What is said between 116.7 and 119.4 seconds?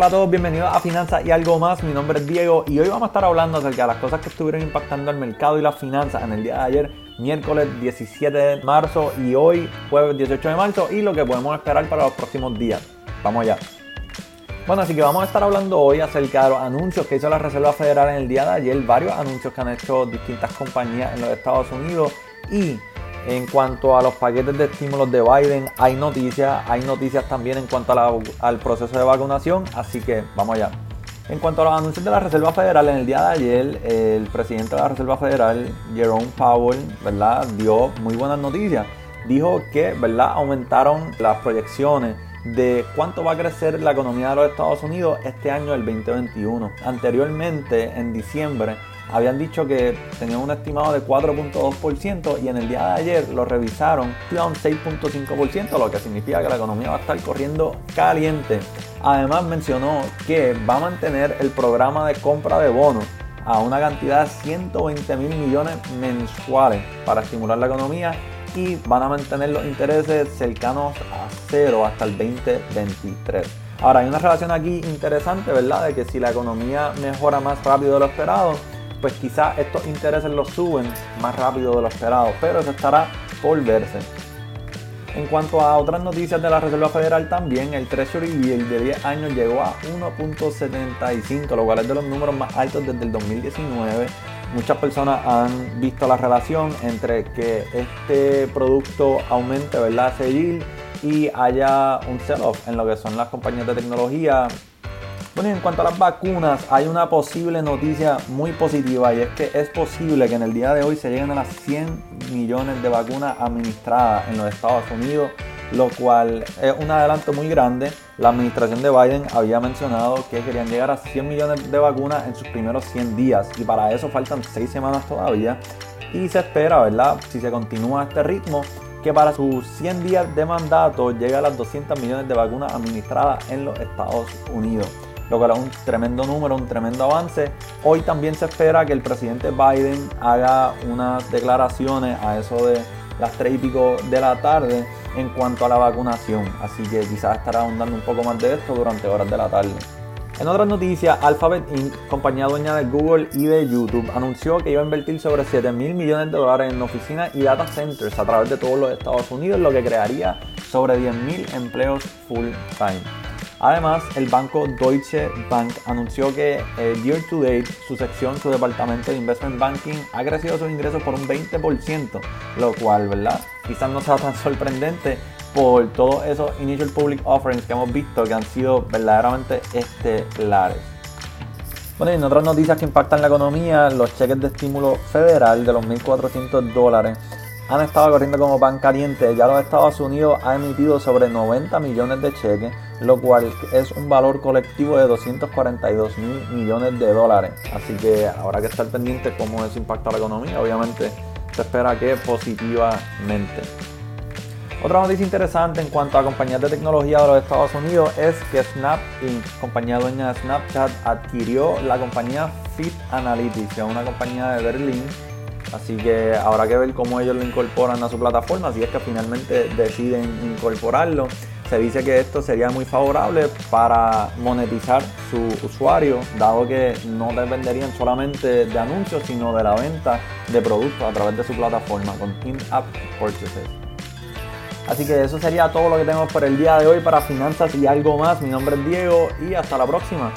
un adelanto muy grande. La administración de Biden